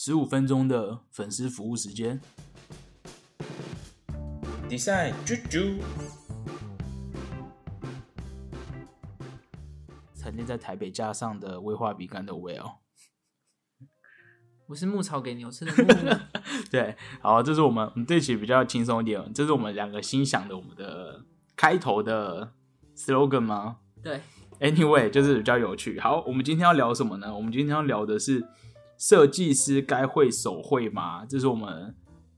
[0.00, 2.20] 十五分钟的粉丝服务时间。
[4.68, 5.80] Design 啾啾，
[10.14, 12.74] 沉淀在台北架上的威化饼干的 Will，
[14.68, 15.88] 我是牧草给牛吃的牧。
[16.70, 21.24] 对，好，这是我们我们这期比较轻松一点，这是我们两个心想的我们的
[21.56, 22.52] 开头的
[22.94, 24.20] slogan 吗对
[24.60, 25.98] ，？Anyway，就是比较有趣。
[25.98, 27.34] 好，我们今天要聊什么呢？
[27.34, 28.46] 我们今天要聊的是
[28.98, 31.24] 设计师该会手绘吗？
[31.24, 31.94] 这是我们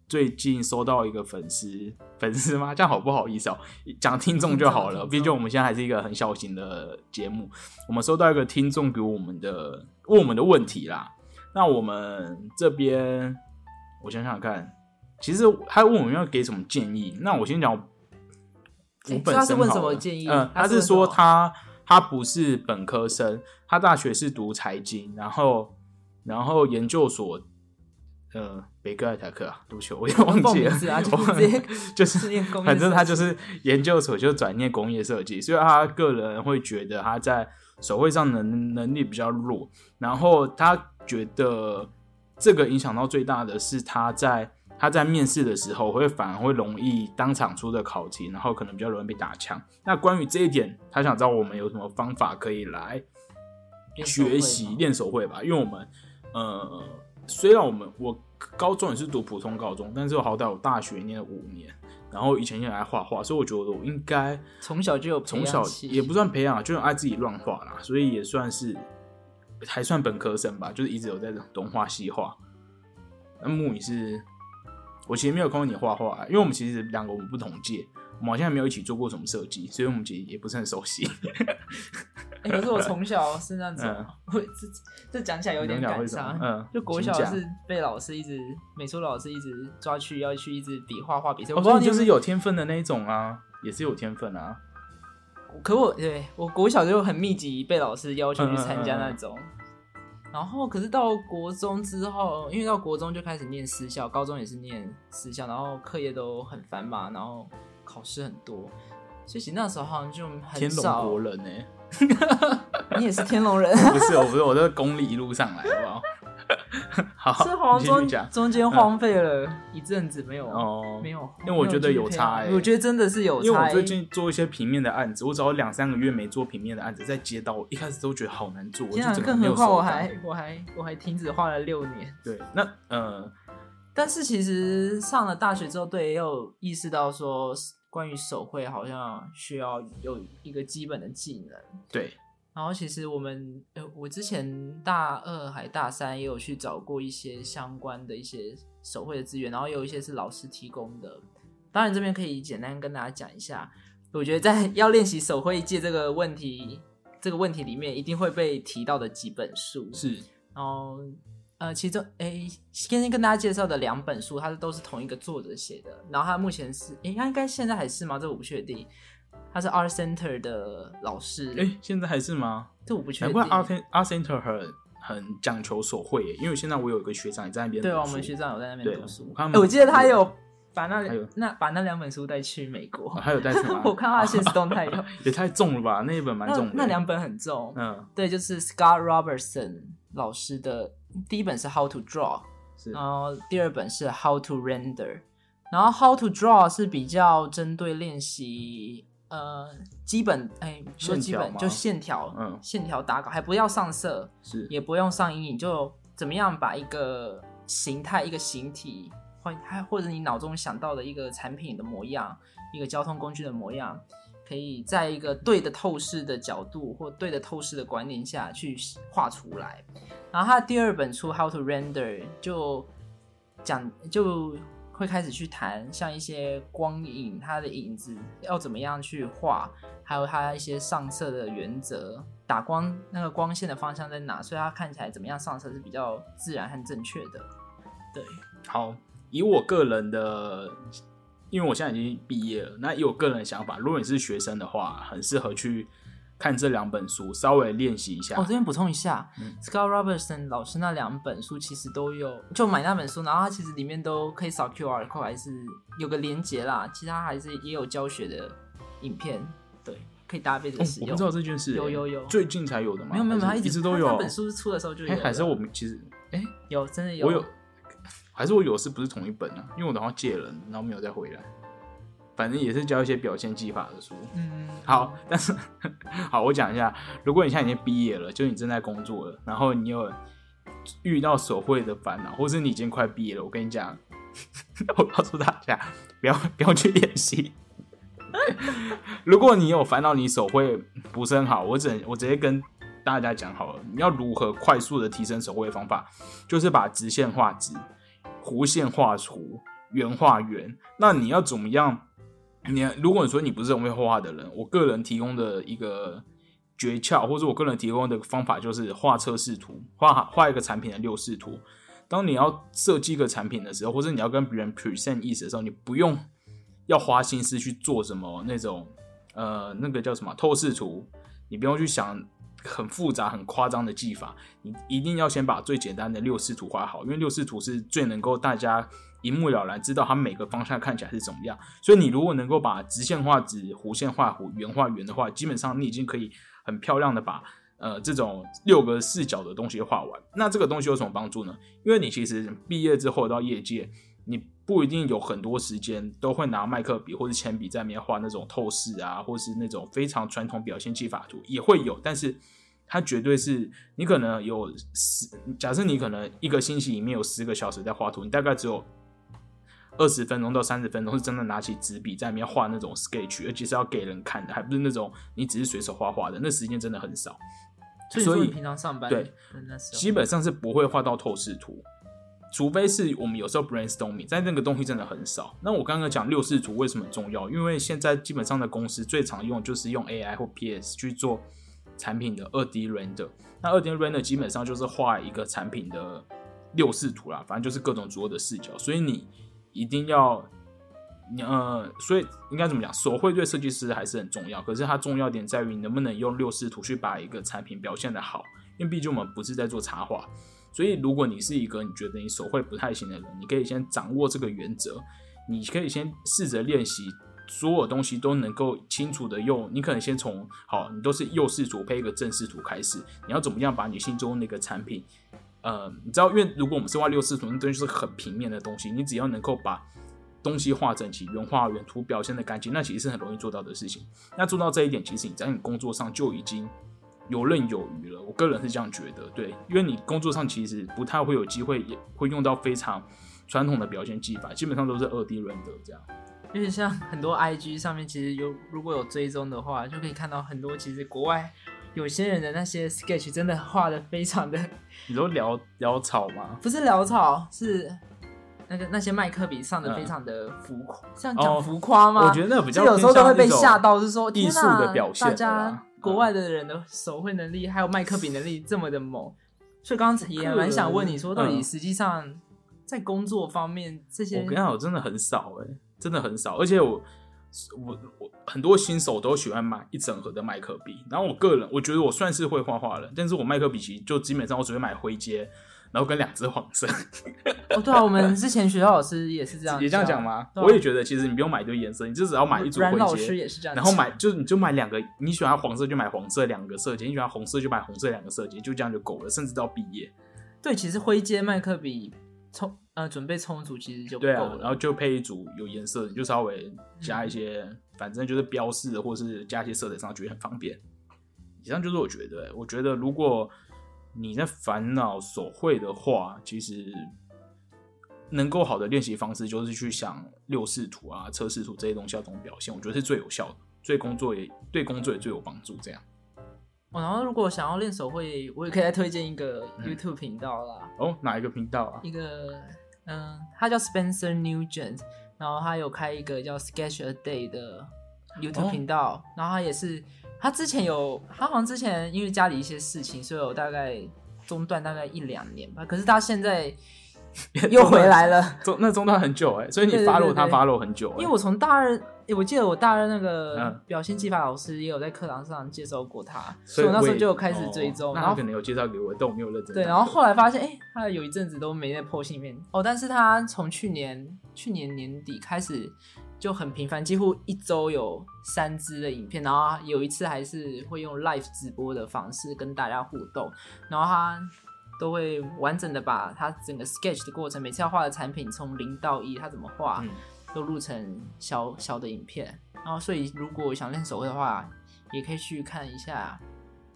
[0.06, 2.74] 最近收到一个粉丝粉丝吗？
[2.74, 3.58] 这样好不好意思哦、
[4.00, 7.48] 讲听众就好了，毕竟我们现在还是一个很小型的节目。
[7.88, 11.10] 我们收到一个听众给我们的问我们的问题啦，
[11.54, 13.34] 那我们这边
[14.04, 14.70] 我想想看，
[15.20, 21.50] 其实他问我们要给什么建议，那我先讲我他是问什么建议嗯，他他是说他
[21.86, 25.74] 他不是本科生，他大学是读财经，然后
[26.24, 27.40] 然后研究所。
[28.32, 29.60] 呃，北哥还是台科啊？
[29.68, 31.60] 对不起，我也 忘记了就 我忘直接
[31.96, 32.30] 就是
[32.64, 37.48] 反正他就是研究所就转念工业设计，所以他个人会觉得他在
[37.80, 39.68] 手绘上能能力比较弱，
[39.98, 41.90] 然后他觉得
[42.38, 49.60] 这个影响到最大的是他在他在面试的时候会反而会容易当场出的考题，然后可能比较容易被打枪。
[49.84, 53.02] 那关于这一点，他想知道我们有什么方法可以来
[54.04, 55.88] 学习练手绘吧，因为我们
[56.32, 56.82] 呃，
[57.26, 58.18] 虽然我们我
[58.56, 61.68] 高中也是读普通高中，但是我好歹我大学念了五年，
[62.10, 68.76] 然后以前也爱画画，所以我觉得我应该从小就有从小也不算培养，就很爱自己乱画啦，所以也算是
[69.66, 72.36] 还算本科生吧，就是一直有在东画西画。
[73.42, 74.22] 那木你是，
[75.06, 77.86] 我其实没有看过你画画，因为我们其实两个我们不同届，
[78.18, 81.08] 我们好像没有一起做过什么设计，所以我们其实也不是很熟悉。
[82.42, 84.48] 欸可是我从小是那种嗯， 我这
[85.12, 86.38] 这讲起来有点感伤。
[86.40, 88.38] 嗯就国小是被老师一直
[88.76, 91.52] 美术老师一直抓去要去一直比画画比赛。
[91.52, 94.56] 我我不知道你就是有天分的那一种啊，也是有天分啊。
[95.64, 99.36] 可我对我国小就很密集被老师要求去参加那种，
[100.32, 107.48] 然后可是到国中之后，因为到国中就开始念私校，高中也是念私校，然后课业都很繁忙，然后
[107.84, 108.70] 考试很多，
[109.30, 111.08] 所以其实那时候好像就很天龙少。
[111.08, 111.44] 国人呢、
[112.98, 116.02] 你也是天龙人， 不是，我不是，我这个功力一路上来，好不好？
[117.32, 118.28] 好，是好你像中继续讲。
[118.28, 132.12] 中间荒废了一阵子，没有哦没有，因为我觉得有差我觉得真的是有差欸，因为我最近做一些平面的案子，我只要两三个月没做平面的案子，在接到，我一开始都觉得好难做，我就天啊，整个没有更何况我还我还我还停止画了六年。
[132.24, 133.30] 对，那呃，
[133.94, 137.54] 但是其实上了大学之后，对，也有意识到说，
[137.90, 141.58] 关于手绘好像需要有一个基本的技能。
[141.90, 142.14] 对，
[142.54, 151.20] 然后其实我们，呃，我之前大二还大三也有去找过一些相关的一些手绘的资源，然后有一些是老师提供的。
[151.72, 153.70] 当然这边可以简单跟大家讲一下，
[154.12, 156.80] 我觉得在 要练习手绘界这个问题
[157.20, 160.14] 这个问题里面，一定会被提到的几本书是
[160.54, 160.98] 然后
[161.60, 165.90] 呃，其中诶，今天跟大家介绍的两本书，它都是同一个作者写的。
[166.08, 168.18] 然后他目前是诶，他应该现在还是吗？
[168.18, 168.86] 这我不确定。
[169.52, 172.68] 他是 Art Center 的老师，诶、现在还是吗？
[172.86, 173.46] 这我不确定难。
[173.48, 174.72] 怪 Art Art Center 很
[175.02, 179.26] 很讲求手绘耶，因为现在我有一个学长也在那边读对啊，我们学长有在那边读书。
[179.28, 180.24] 我看诶我记得他有
[180.72, 181.02] 把那
[181.34, 183.10] 那把那两本书带去美国。
[183.10, 183.82] 哦还有带去吗？
[183.84, 186.72] 我看到他现实动态有， 也太重了吧，那一本蛮重的。
[186.74, 187.74] 那两本很重。
[187.76, 189.82] 嗯对，就是 Scott Robertson
[190.14, 190.90] 老师的
[191.28, 192.42] 第一本是 How to Draw，
[192.76, 192.92] 是。
[192.92, 195.20] 然后第二本是 How to Render，
[195.70, 199.68] 然后 How to Draw 是比较针对练习呃
[200.04, 202.58] 基本哎说基本就线条，嗯。
[202.62, 204.66] 线条打稿，还不要上色，是。
[204.70, 209.10] 也不用上阴影，就怎么样把一个形态、一个形体，
[209.42, 212.36] 或还或者你脑中想到的一个产品的模样，
[212.74, 213.98] 一个交通工具的模样，
[214.50, 218.76] 可以在一个对的透视的角度或对的透视的观念下去
[219.12, 219.84] 画出来。
[220.32, 222.84] 然后他第二本书《How to Render》就
[223.62, 224.56] 讲就
[224.90, 229.70] 会开始去谈像一些光影，它的影子要怎么样去画，
[230.02, 237.40] 还有它一些上色的原则，打光那个光线的方向在哪，所以它看起来怎么样上色是比较自然和正确的。
[238.12, 238.24] 对，
[238.66, 238.92] 好，
[239.30, 240.68] 以我个人的，
[241.50, 245.86] 因为我现在已经毕业了，那以我个人的想法，如果你是学生的话，很适合去
[246.38, 248.34] 看这两本书，稍微练习一下。
[248.36, 255.50] 哦，这边补充一下、嗯 s c o t t Robertson 老师那两本书其实都有，就买那本书，然后它其实里面都可以扫 QR code，还是
[255.98, 258.48] 有个连接啦，其他还是也有教学的
[259.02, 259.46] 影片，
[259.84, 261.10] 对，可以搭配着哦使用。
[261.10, 263.10] 我不知道这件事、有有有最近才有的吗？
[263.12, 264.06] 没有没有它一直都有。
[264.06, 267.44] 那本书出的时候就有还是我们其实哎有真的有，我有，
[268.40, 269.62] 还是我有是不是同一本啊？
[269.76, 271.42] 因为我好像借了，然后没有再回来。
[272.34, 274.14] 反正也是教一些表现技法的书。
[274.34, 275.54] 嗯，好，但是
[276.32, 276.90] 好，我讲一下，
[277.22, 280.10] 如果你现在已经毕业了，就你正在工作了，然后你有
[281.02, 283.94] 遇到手绘的烦恼，或是你已经快毕业了，我跟你讲，
[284.96, 285.78] 我告诉大家，
[286.22, 287.52] 不要不要去练习。
[289.22, 290.78] 如果你有烦恼，你手绘
[291.12, 292.62] 不是很好，我只我直接跟
[293.04, 296.08] 大家讲好了，你要如何快速的提升手绘方法，
[296.48, 297.74] 就是把直线画直，
[298.50, 299.60] 弧线画弧，
[299.92, 300.76] 圆画圆。
[300.98, 302.08] 那你要怎么样？
[302.68, 306.20] 你如果你说你不是很会画画的人，我个人提供的一个
[306.76, 311.60] 诀窍，或者我个人提供的方法就是画测试图，画画一个产品的六视图。
[312.08, 316.18] 当你要设计一个产品的时候，或者你要跟别人 present 意思的时候，你不用
[316.86, 318.84] 要花心思去做什么那种
[319.34, 321.08] 呃那个叫什么透视图，
[321.48, 322.20] 你不用去想
[322.64, 328.86] 很复杂很夸张的技法，你一定要先把最简单的六视图画好，因为六视图是最能够大家
[329.22, 331.58] 一目了然知道它每个方向看起来是怎么样。
[331.82, 336.30] 所以你如果能够把直线画直，弧线画弧，圆画圆的话，基本上你已经可以
[336.64, 337.42] 很漂亮的把
[337.78, 340.20] 呃这种六个视角的东西画完。
[340.36, 341.56] 那这个东西有什么帮助呢？
[341.84, 343.90] 因为你其实毕业之后到业界，
[344.26, 344.38] 你
[344.70, 352.38] 不一定有很多时间都会拿麦克笔或者铅笔在里面画那种透视啊，或是那种非常传统表现技法图也会有，但是
[352.86, 355.26] 它绝对是你可能有十，
[355.58, 358.84] 假设你可能一个星期里面有十个小时在画图，你大概只有
[359.98, 367.36] 二十分钟到三十分钟是真的拿起纸笔在里面画那种 sketch，而且是要给人看的，还不是那种你只是随手画画的，那时间真的很少。
[368.24, 369.32] 所以平常上班对
[369.92, 371.82] 基本上是不会画到透视图，
[372.52, 375.56] 除非是我们有时候 brainstorming，但那个东西真的很少。
[375.62, 377.48] 那我刚刚讲六视图为什么重要？
[377.50, 381.40] 因为现在基本上的公司最常用就是用 AI 或 PS 去做
[381.96, 383.28] 产品的二 D render。
[383.62, 386.24] 那二 D render 基本上就是画一个产品的
[386.74, 389.26] 六视图啦，反正就是各种左右的视角，所以你
[389.72, 390.44] 一定要。
[391.32, 392.92] 你呃，所以应该怎么讲？
[392.92, 398.42] 手绘对设计师还是很重要，可是它重要点在于你能不能用六视图去把一个产品表现的好。
[398.80, 400.28] 因为毕竟我们不是在做插画，
[400.72, 405.00] 所以如果你是一个你觉得你手绘不太行的人，你可以先掌握这个原则，
[405.48, 407.08] 你可以先试着练习，
[407.48, 409.68] 所有东西都能够清楚的用。
[409.72, 415.04] 你可能先从好，你都是右视图配一个正视图开始，你要怎么样把你心中那个产品，
[415.62, 419.82] 呃，你知道，因为如果我们是画六视图，那东西是很平面的东西，你只要能够把
[420.42, 424.06] 东西画整齐，原画原图表现的干净，那其实是很容易做到的事情。
[424.38, 426.68] 那做到这一点，其实你在你工作上就已经
[427.30, 428.20] 游刃有余了。
[428.20, 433.02] 我个人是这样觉得，对，因为你工作上其实不太会有机会，也会用到非常
[433.48, 436.02] 传统的表现技法，基本上都是二 D render 这样。
[436.52, 441.48] 因为像很多 IG 上面，其实有如果有追踪的话，就可以看到很多其实国外
[441.94, 444.58] 有些人的那些 sketch 真的画的非常的
[445.06, 446.58] 你都潦潦草吗？
[446.60, 447.88] 不是潦草，是
[448.66, 452.26] 那个那些麦克笔上的非常的浮夸，这样哦讲浮夸吗？
[452.26, 459.32] 我觉得那比较有时候都会被吓到，是说艺术的表现大家啦国外的人的手绘能力还有麦克笔能力这么的猛，
[459.82, 462.34] 所以刚才也蛮想问你说，到底嗯实际上
[462.84, 465.66] 在工作方面这些我跟你讲，我真的很少哎、
[465.98, 467.02] 真的很少，而且我
[467.84, 475.50] 我我很多新手都喜欢买一整盒的麦克笔，然后我个人我觉得我算是会画画了，但是我麦克笔其实就基本上我只会买灰阶，
[475.92, 476.86] 然后跟两只黄色，
[477.70, 480.48] 哦，对啊，我们之前学校老师也是这样，也这样讲吗？
[480.54, 483.36] 啊我也觉得其实你不用买一堆颜色，你就只要买一组阮老师。
[483.36, 490.10] 也是这样，然后买就是你就买两个，你喜欢黄色就买黄色两个色阶，你喜欢红色就买红色两个色阶，就这样就够了，甚至到毕业。
[490.62, 492.12] 对，其实灰阶麦克笔
[492.52, 500.78] 充呃准备充足其实就够对啊了，，然后就配一组有颜色，你就稍微加一些，反正就是标示的，或是加一些色彩上去很方便。
[501.62, 503.48] 以上就是我觉得，我觉得如果
[504.12, 506.92] 你在烦恼手绘的话，其实
[508.28, 515.76] 能够好的练习方式就是去想六视图啊、测试图这些东西要怎么表现，我觉得是最有效的，对工作也对工作也最有帮助。
[515.82, 516.02] 这样
[516.92, 522.00] 哦，然后如果想要练手绘，我也可以再推荐一个嗯 YouTube 频道啦，哦，哪一个频道啊？
[522.02, 522.60] 一个
[523.06, 525.00] 嗯，他叫 Spencer Nugent，
[525.38, 527.86] 然后他有开一个叫 Sketch a Day 的
[528.40, 530.02] YouTube 哦频道，然后他也是
[530.40, 533.96] 他之前有他好像之前因为家里一些事情，所以有大概
[534.46, 536.74] 中断大概一两年吧，可是他现在
[537.70, 538.58] 又回来了。
[538.64, 543.80] 中那中断很久哎、所以你对对对 follow 他对 follow 很久、欸，因为我从大二，诶我记得我大二那个嗯。
[543.86, 555.88] 表现技法老师也有在课堂上介绍过他，所以我那时候就有开始追踪，然后可能有介绍给我，但我没有认真对，然后后来发现，哎、他有一阵子都没在破信面哦，但是他从去年去年年底开始
[556.40, 563.52] 就很频繁，几乎一周有三支的影片，然后有一次还是会用 live 直播的方式跟大家互动，
[563.90, 564.40] 然后他
[564.98, 570.10] 都会完整的把他整个 sketch 的过程，每次要画的产品从零到一，他怎么画，嗯
[570.52, 572.58] 都录成小小的影片。
[572.72, 574.68] 然后，所以如果想练手绘的话，
[575.12, 576.40] 也可以去看一下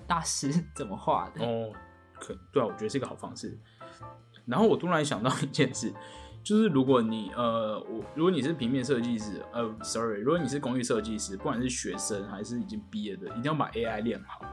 [0.08, 1.44] 大师怎么画的。
[1.44, 1.70] 哦，
[2.18, 3.56] 可对啊，我觉得是一个好方式。
[4.46, 5.94] 然后我突然想到一件事，
[6.44, 14.44] 就是如果你呃，我如果你是平面设计师，呃，sorry，如果你是工艺设计师，不管是学生还是已经毕业的，一定要把 AI 练好。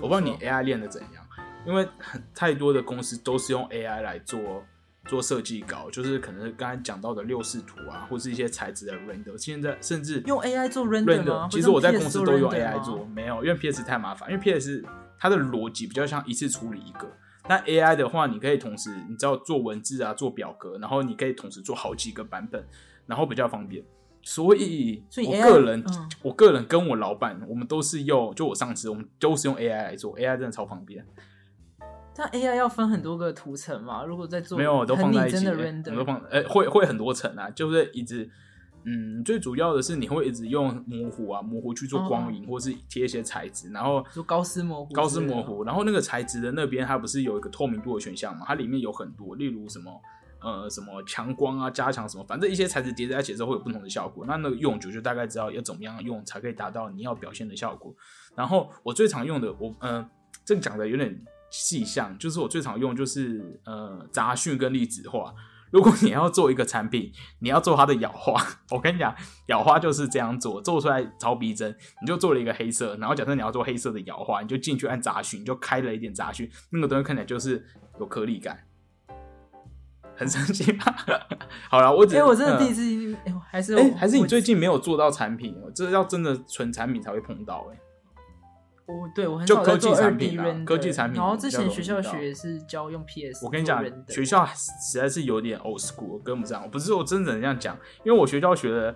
[0.00, 1.26] 我不知道你 AI 练的怎样，
[1.66, 4.62] 因为很太多的公司都是用 AI 来做
[5.06, 14.84] 做设计稿，就是可能刚才讲到的六视图啊，或是一些材质的 render，现在甚至用 AI 做 render render，其实我在公司都用 AI 做没有，因为 PS 太麻烦，因为 PS
[15.18, 17.10] 它的逻辑比较像一次处理一个。
[17.48, 22.64] 但 AI 的话，你可以同时，你知道做文字啊，做表格，然后你可以同时做好几个版本，
[23.06, 23.84] 然后比较方便。
[24.22, 31.04] 所以，所以我个人，嗯我个人跟我老板，我们都是用，就我上司，我们都是用 AI 来做，AI 真的超方便。
[32.14, 34.04] 但 AI 要分很多个图层嘛？
[34.04, 35.44] 如果在做没有，都放在一起，
[35.82, 38.30] 都放，呃，会会很多层啊，就是一直，
[38.84, 45.42] 嗯，最主要的是你会一直用模糊啊，模糊去做光影，或是贴一些材质，然后就高斯模糊，高斯模。
[45.42, 48.44] 糊，然后那个材质的那边它不是有一个透明度的选项嘛？
[48.46, 50.00] 它里面有很多，例如什么
[50.40, 54.24] 呃什么强光啊、加强什么，反正一些材质叠在一起之后会有不同的效果。
[54.26, 57.94] 那那个用久就大概知道要怎么样用才可以达到你要表现的效果。
[58.36, 60.08] 然后我最常用的，我呃
[60.44, 61.20] 这个讲的有点
[61.50, 65.34] 细项，就是我最常用就是呃杂讯跟粒子化。
[65.72, 67.10] 如果你要做一个产品，
[67.40, 69.14] 你要做它的咬花， 我跟你讲，
[69.46, 71.74] 咬花就是这样做，做出来超逼真。
[72.02, 77.66] 你就做了一个黑色，然后假设你要做黑色的咬花，你就进去按杂讯，你就开了一点杂讯，那个东西看起来就是
[77.98, 78.58] 有颗粒感，
[80.14, 80.94] 很神奇吧？
[81.70, 83.18] 好了，我只哎、我真的第一嗯次，
[83.50, 85.70] 还是还是你最近没有做到产品哦？
[85.74, 87.78] 这要真的纯产品才会碰到哎、
[88.86, 96.62] 我对我很就科技少做二产品 D 啊 render，科技产品然后之前学校学也是教用 PS，我跟你讲学校实在是有点 old school，跟不上。
[96.62, 98.94] 我不是我真的这样讲，因为我学校学的，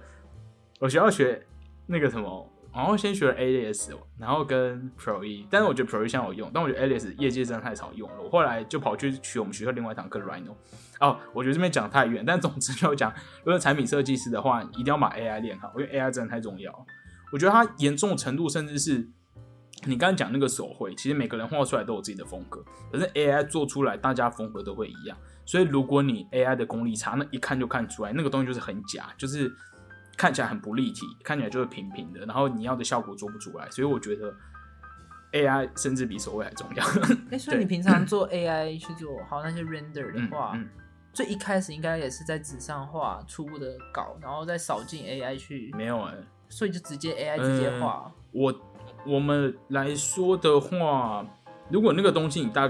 [0.81, 1.47] 我学校学
[1.87, 8.17] 那个什么，然后先学了 AS，然后跟 Pro E，但是我觉得 Pro E 现在有用，但我觉得 AS 业界真的太少用了。
[8.23, 10.55] 我后来就跑去学我们学校另外一堂课 Rhino。
[10.99, 13.13] 哦，我觉得这边讲太远，但总之就讲，
[13.45, 16.87] 如果产品设计师的话，一定要把 AI 练好，因为 AI 真的太重要。
[17.33, 19.07] 我觉得它严重的程度，甚至是
[19.87, 22.63] 你刚刚讲那个手绘，其实每个人画出来都有自己的风格，
[22.93, 25.17] 可是 AI 做出来，大家风格都会一样。
[25.45, 29.51] 所以如果你 AI 的功力差，那一看就看出来，那个东西就是很假，就是
[30.17, 33.71] 看起来很不立体，看起来就是平平的，然后你要的效果做不出来。
[33.71, 34.35] 所以我觉得
[35.33, 36.85] AI 甚至比手绘还重要。
[37.31, 40.69] 哎、 所以你平常做 AI 去做好那些 render 的嗯话，嗯，
[41.13, 46.15] 最一开始应该也是在纸上画初步的稿，然后再扫进 AI 去，没有哎、
[46.49, 48.11] 所以就直接 AI 直接画。
[48.33, 48.53] 我
[49.07, 51.25] 我们来说的话，
[51.71, 52.67] 如果那个东西你大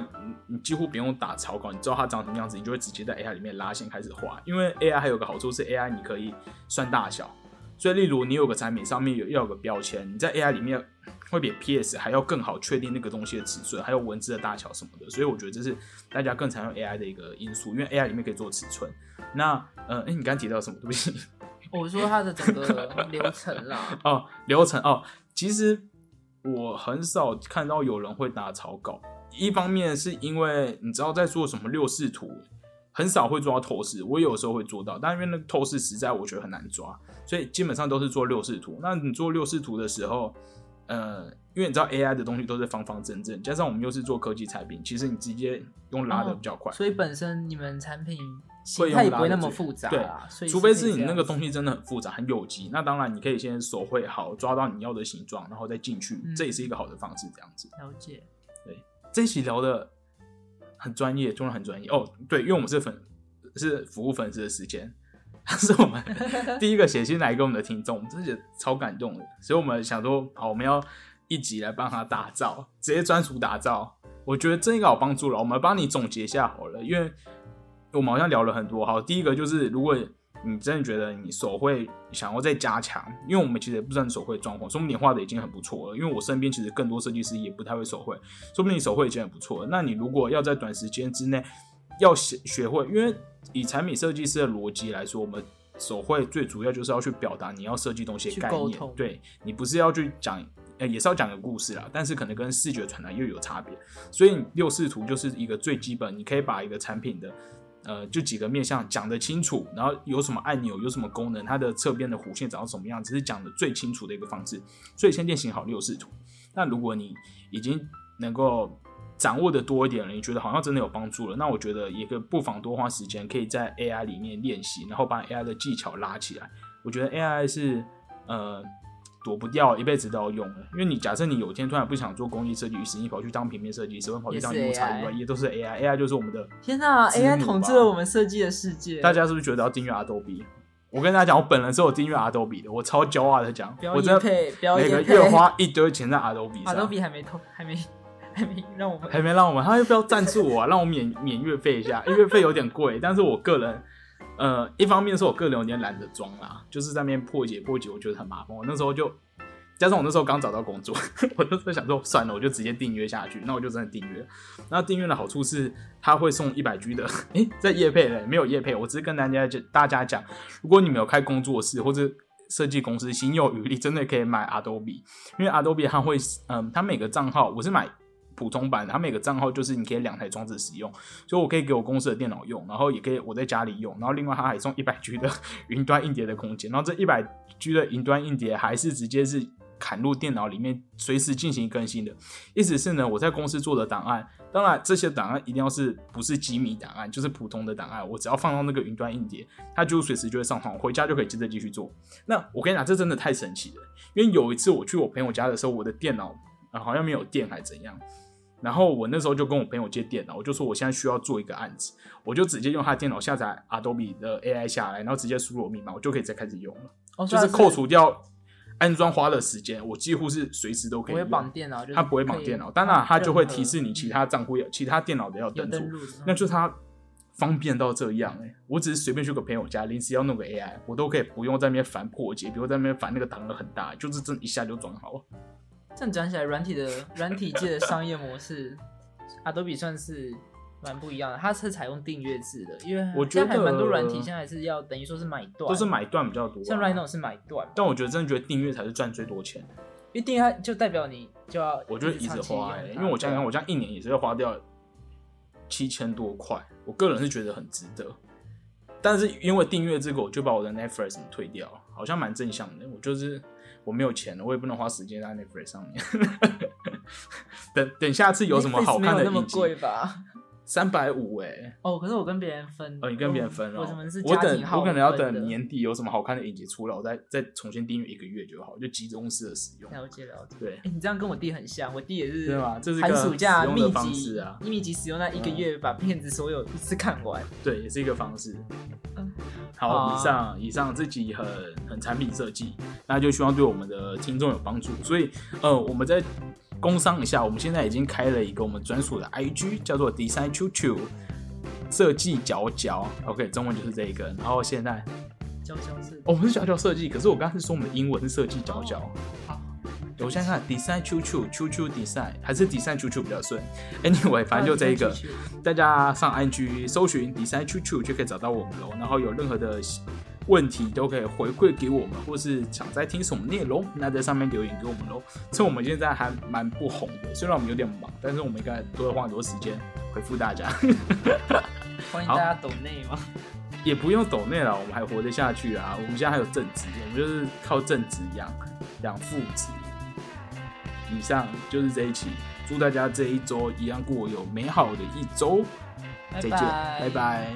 [0.47, 4.41] 你几乎不用打草稿，你知道它长什么样子，你就会直接在 AI 里面拉线开始画。
[4.45, 6.35] 因为 AI 还有个好处是 AI 你可以
[6.69, 7.31] 算大小，
[7.77, 10.83] 所以例如你有个产品上面有要有个标签，你在 AI 里面
[11.31, 15.11] 会比 PS 还要更好确定那个东西的尺寸，还有文字的大小什么的。
[15.11, 15.77] 所以我觉得这是
[16.11, 18.91] 大家更常用 AI 的一个因素，因为 AI 里面可以做尺寸。
[19.35, 19.53] 那
[19.89, 20.77] 呃，哎、你刚刚提到什么？
[20.83, 21.15] 对不起。
[21.73, 25.03] 我说它的整个流程啦， 哦，流程哦，
[25.35, 25.83] 其实
[26.55, 29.01] 我很少看到有人会打草稿。
[29.33, 32.31] 一方面是因为你知道在做什么六视图，
[32.93, 38.79] 很少会做到透视，我有时候会做到，但因为那个透视实在我觉得很难抓，所以基本上都是做六视图。
[38.81, 40.35] 那你做六视图的时候，
[40.87, 41.25] 呃，
[41.55, 46.73] 因为你知道 AI 的东西都是方方正正，加上我们又是做科技产品，其实你直接用拉的比较快。
[46.73, 48.19] 所以本身你们产品
[48.79, 57.29] 会用不会那么复杂对啦，所以除非是是你那个东西西真的很复杂、很有机，那当然你可以先手绘好，抓到你要的形状，然后再进去，嗯这也是一个好的方式。
[57.35, 58.23] 这样子，了解。
[58.65, 58.83] 对
[59.13, 59.89] 这一期聊的
[60.77, 62.05] 很专业，突然很专业哦。
[62.29, 63.01] 对，因为我们是粉
[63.55, 64.93] 是服务粉丝的时间，
[65.45, 66.03] 他是我们
[66.59, 70.83] 第一个写信来给我们的听众，我们真的超感动的，所以我们想说，好，我们要
[71.29, 73.97] 一集来帮他打造，直接专属打造。
[74.25, 77.13] 我觉得这应该有帮助了，我们帮你总结一下好了，因为
[77.97, 78.85] 我们好像聊了很多。
[78.85, 79.97] 好，第一个就是如果
[80.45, 85.97] 你真的觉得你手绘想要再加强，因为我们其实也不知道你手绘的状况，说不定你画的已经很不错了。
[85.97, 88.15] 因为我身边其实更多设计师也不太会手绘，
[88.55, 89.69] 说不定你手绘已经很不错了。
[89.71, 91.43] 那你如果要在短时间之内
[92.01, 93.15] 要学学会，因为
[93.53, 95.43] 以产品设计师的逻辑来说，我们
[95.79, 100.45] 手绘最主要就是要去表达你要设计东西的概念，对你不是要去讲。
[100.79, 103.75] 呃，也是要讲个故事啦，但是可能跟视觉传达又有差别，
[104.11, 107.33] 所以六视图就是一个最基本，你可以把一个产品的
[107.87, 114.61] 呃，就几个面向讲得清楚，然后有什么按钮，有什么功能，它的侧边的弧线长到什么样子，是讲的最清楚的一个方式。
[114.97, 116.11] 所以先练习好六视图。
[116.53, 117.15] 那如果你
[117.53, 117.81] 已经
[118.19, 118.77] 能够
[119.17, 126.51] 掌握的多一点了，你觉得好像真的有帮助了，那我觉得也可不妨多花时间，可以在 AI 里面练习，然后把 AI 的技巧拉起来。
[126.83, 127.85] 我觉得 AI 是
[128.27, 128.63] 呃
[129.27, 130.55] 躲不掉，一辈子都要用的。
[130.75, 136.47] 因为你假设你有一天突然不想做工艺设计师，你跑去当平面设计师，或跑去当 U 叉 AI UI，也都是 AI，AI 就是我们的。
[136.63, 139.01] 天哪之母！AI 统治了我们设计的世界。
[139.01, 140.45] 大家是不是觉得要订阅 Adobe？
[140.91, 144.23] 我跟大家讲，我本人是有订阅 Adobe 的，我超骄傲的讲，我真的
[144.77, 146.77] 每个月花一堆钱在 Adobe 上。
[146.77, 147.77] Adobe 还没通，还没
[148.33, 152.01] 还没让我们还没让我们，他要不要赞助我、啊，让我免免月费一下？
[152.07, 153.83] 因为月费有点贵，但是我个人，
[154.39, 158.57] 呃，一方面是我个人有点懒得装啦，就是在那边破解破解，我觉得很麻烦。
[158.57, 159.11] 我那时候就
[159.79, 160.95] 加上我那时候刚找到工作，
[161.37, 164.27] 我那时候想说算了，我就直接订阅下去，那我就真的订阅。
[164.71, 170.23] 那订阅的好处是，它会送一百 G 的，诶，在夜配嘞，没有夜配，我只是跟大家讲，大家讲，
[170.63, 172.11] 如果你们有开工作室或者
[172.51, 175.03] 设计公司，心有余力，真的可以买 Adobe，
[175.39, 176.17] 因为 Adobe 它会，
[176.49, 177.89] 嗯，它每个账号我是买。
[178.37, 180.93] 普通版，它每个账号就是你可以两台装置使用，
[181.27, 185.29] 所以我可以给我公司的电脑用，然后也可以我在家里用，然后另外它还送 一百 G 的
[185.69, 187.27] 云端硬碟的空间，然后这一百
[187.59, 189.45] G 的云端硬碟还是直接是
[189.79, 192.15] 砍入电脑里面随时进行更新的，
[192.55, 201.91] 意思是呢，我在公司做的档案，当然这些档案一定要是不是机密档案，就是普通的档案，我只要放到那个云端硬碟，它就随时就会上传，回家就可以接着继续做。
[202.25, 203.83] 那我跟你讲，这真的太神奇了，
[204.15, 206.35] 因为有一次我去我朋友家的时候，我的电脑、
[206.73, 207.99] 好像没有电还怎样。
[208.61, 211.93] 然后我那时候就跟我朋友借电脑，我就说我现在需要做一个案子，
[212.25, 216.91] 我就直接用他电脑下载 Adobe 的 AI 下来，然后直接输入我密码，我就可以再开始用了。
[217.19, 218.23] 哦就是扣除掉
[218.79, 221.15] 安装花的时间，我几乎是随时都可以。
[221.15, 226.75] 不会绑电脑，就是它不会绑电脑，当然它就会提示你其他账户要、其他电脑的要登录，那就是它
[227.35, 235.25] 方便到这样哎、我只是随便去个朋友家，临时要弄个 AI，我都可以不用在那边烦破解，比如在那边烦那个档案很大，就是真一下就装好了。
[235.97, 238.77] 这样讲起来，软体的 软体界的商业模式
[239.45, 240.31] ，Adobe 算是
[240.85, 241.39] 蛮不一样的。
[241.39, 249.69] 它是采用订阅制的，因为我觉得蛮多软体现在是要等于说是买断，都是买断比较多、啊，像 Rhino 是买断，但我觉得真的觉得订阅才是赚最多钱的。
[250.13, 254.55] 因为订阅就代表你就要我就一直花、欸，因为我想想，对啊我这样一年也是要花掉
[255.69, 258.07] 七千多块，我个人是觉得很值得。
[259.03, 262.87] 但是因为订阅这个，我就把我的 Netflix 退掉了，好像蛮正向的。
[262.89, 263.41] 我就是
[263.87, 266.05] 我没有钱了，我也不能花时间在 Netflix 上面。
[267.73, 270.17] 等 等，下次有什么好看的有那么影集，贵吧？
[270.67, 279.91] 三百五哎，哦，可是我跟别人分，哦，你跟别人分哦我们是，我等我可能要等年底有什么好看的影集出来，我再再重新订阅一个月就好，就集中式的使用。
[279.93, 280.57] 了解了解。
[280.59, 287.41] 对哎，你这样跟我弟很像，我弟也是，对吧这是寒暑假密集式啊密集使用那一个月，把片子所有一次看完。
[287.63, 288.57] 对，也是一个方式。
[289.17, 289.33] 嗯
[289.79, 291.47] 好，好以上以上这集很
[291.87, 292.75] 很产品设计，
[293.07, 294.91] 那就希望对我们的听众有帮助。
[295.05, 296.21] 所以，呃，我们在
[296.81, 300.97] 工商一下，我们现在已经开了一个我们专属的 IG，叫做 Design Chu Chu
[301.91, 304.27] 设计角角，OK，中文就是这一个。
[304.39, 305.05] 然后现在、
[305.65, 309.11] 角角是哦我们是角角设计，可是我刚刚是说我们的英文是设计角角。
[309.47, 309.61] 好，
[310.21, 313.63] 我现在看 Design Chu Chu Chu Chu Design 还是 Design Chu Chu 比较顺。
[314.03, 315.15] Anyway，反正就这一个。
[315.63, 318.91] 大家上 IG 搜寻 Design Chu Chu 就可以找到我们喽。
[318.99, 319.81] 然后有任何的
[320.47, 325.23] 问题都可以回馈给我们，或是想再听什么内容，那在上面留言给我们喽。
[325.53, 329.79] 趁我们现在还蛮不红的，虽然我们有点忙，但是我们应该都会花很多时间
[330.13, 330.69] 回复大家。
[332.13, 333.19] 欢迎大家抖内吗？
[333.85, 335.95] 也不用抖内了，我们还活得下去啊！
[335.97, 338.53] 我们现在还有正职，我们就是靠正职养
[339.03, 339.69] 养父职。
[341.17, 342.31] 以上就是这一期，
[342.69, 345.65] 祝大家这一周一样过有美好的一周，
[346.33, 347.55] 再见，拜拜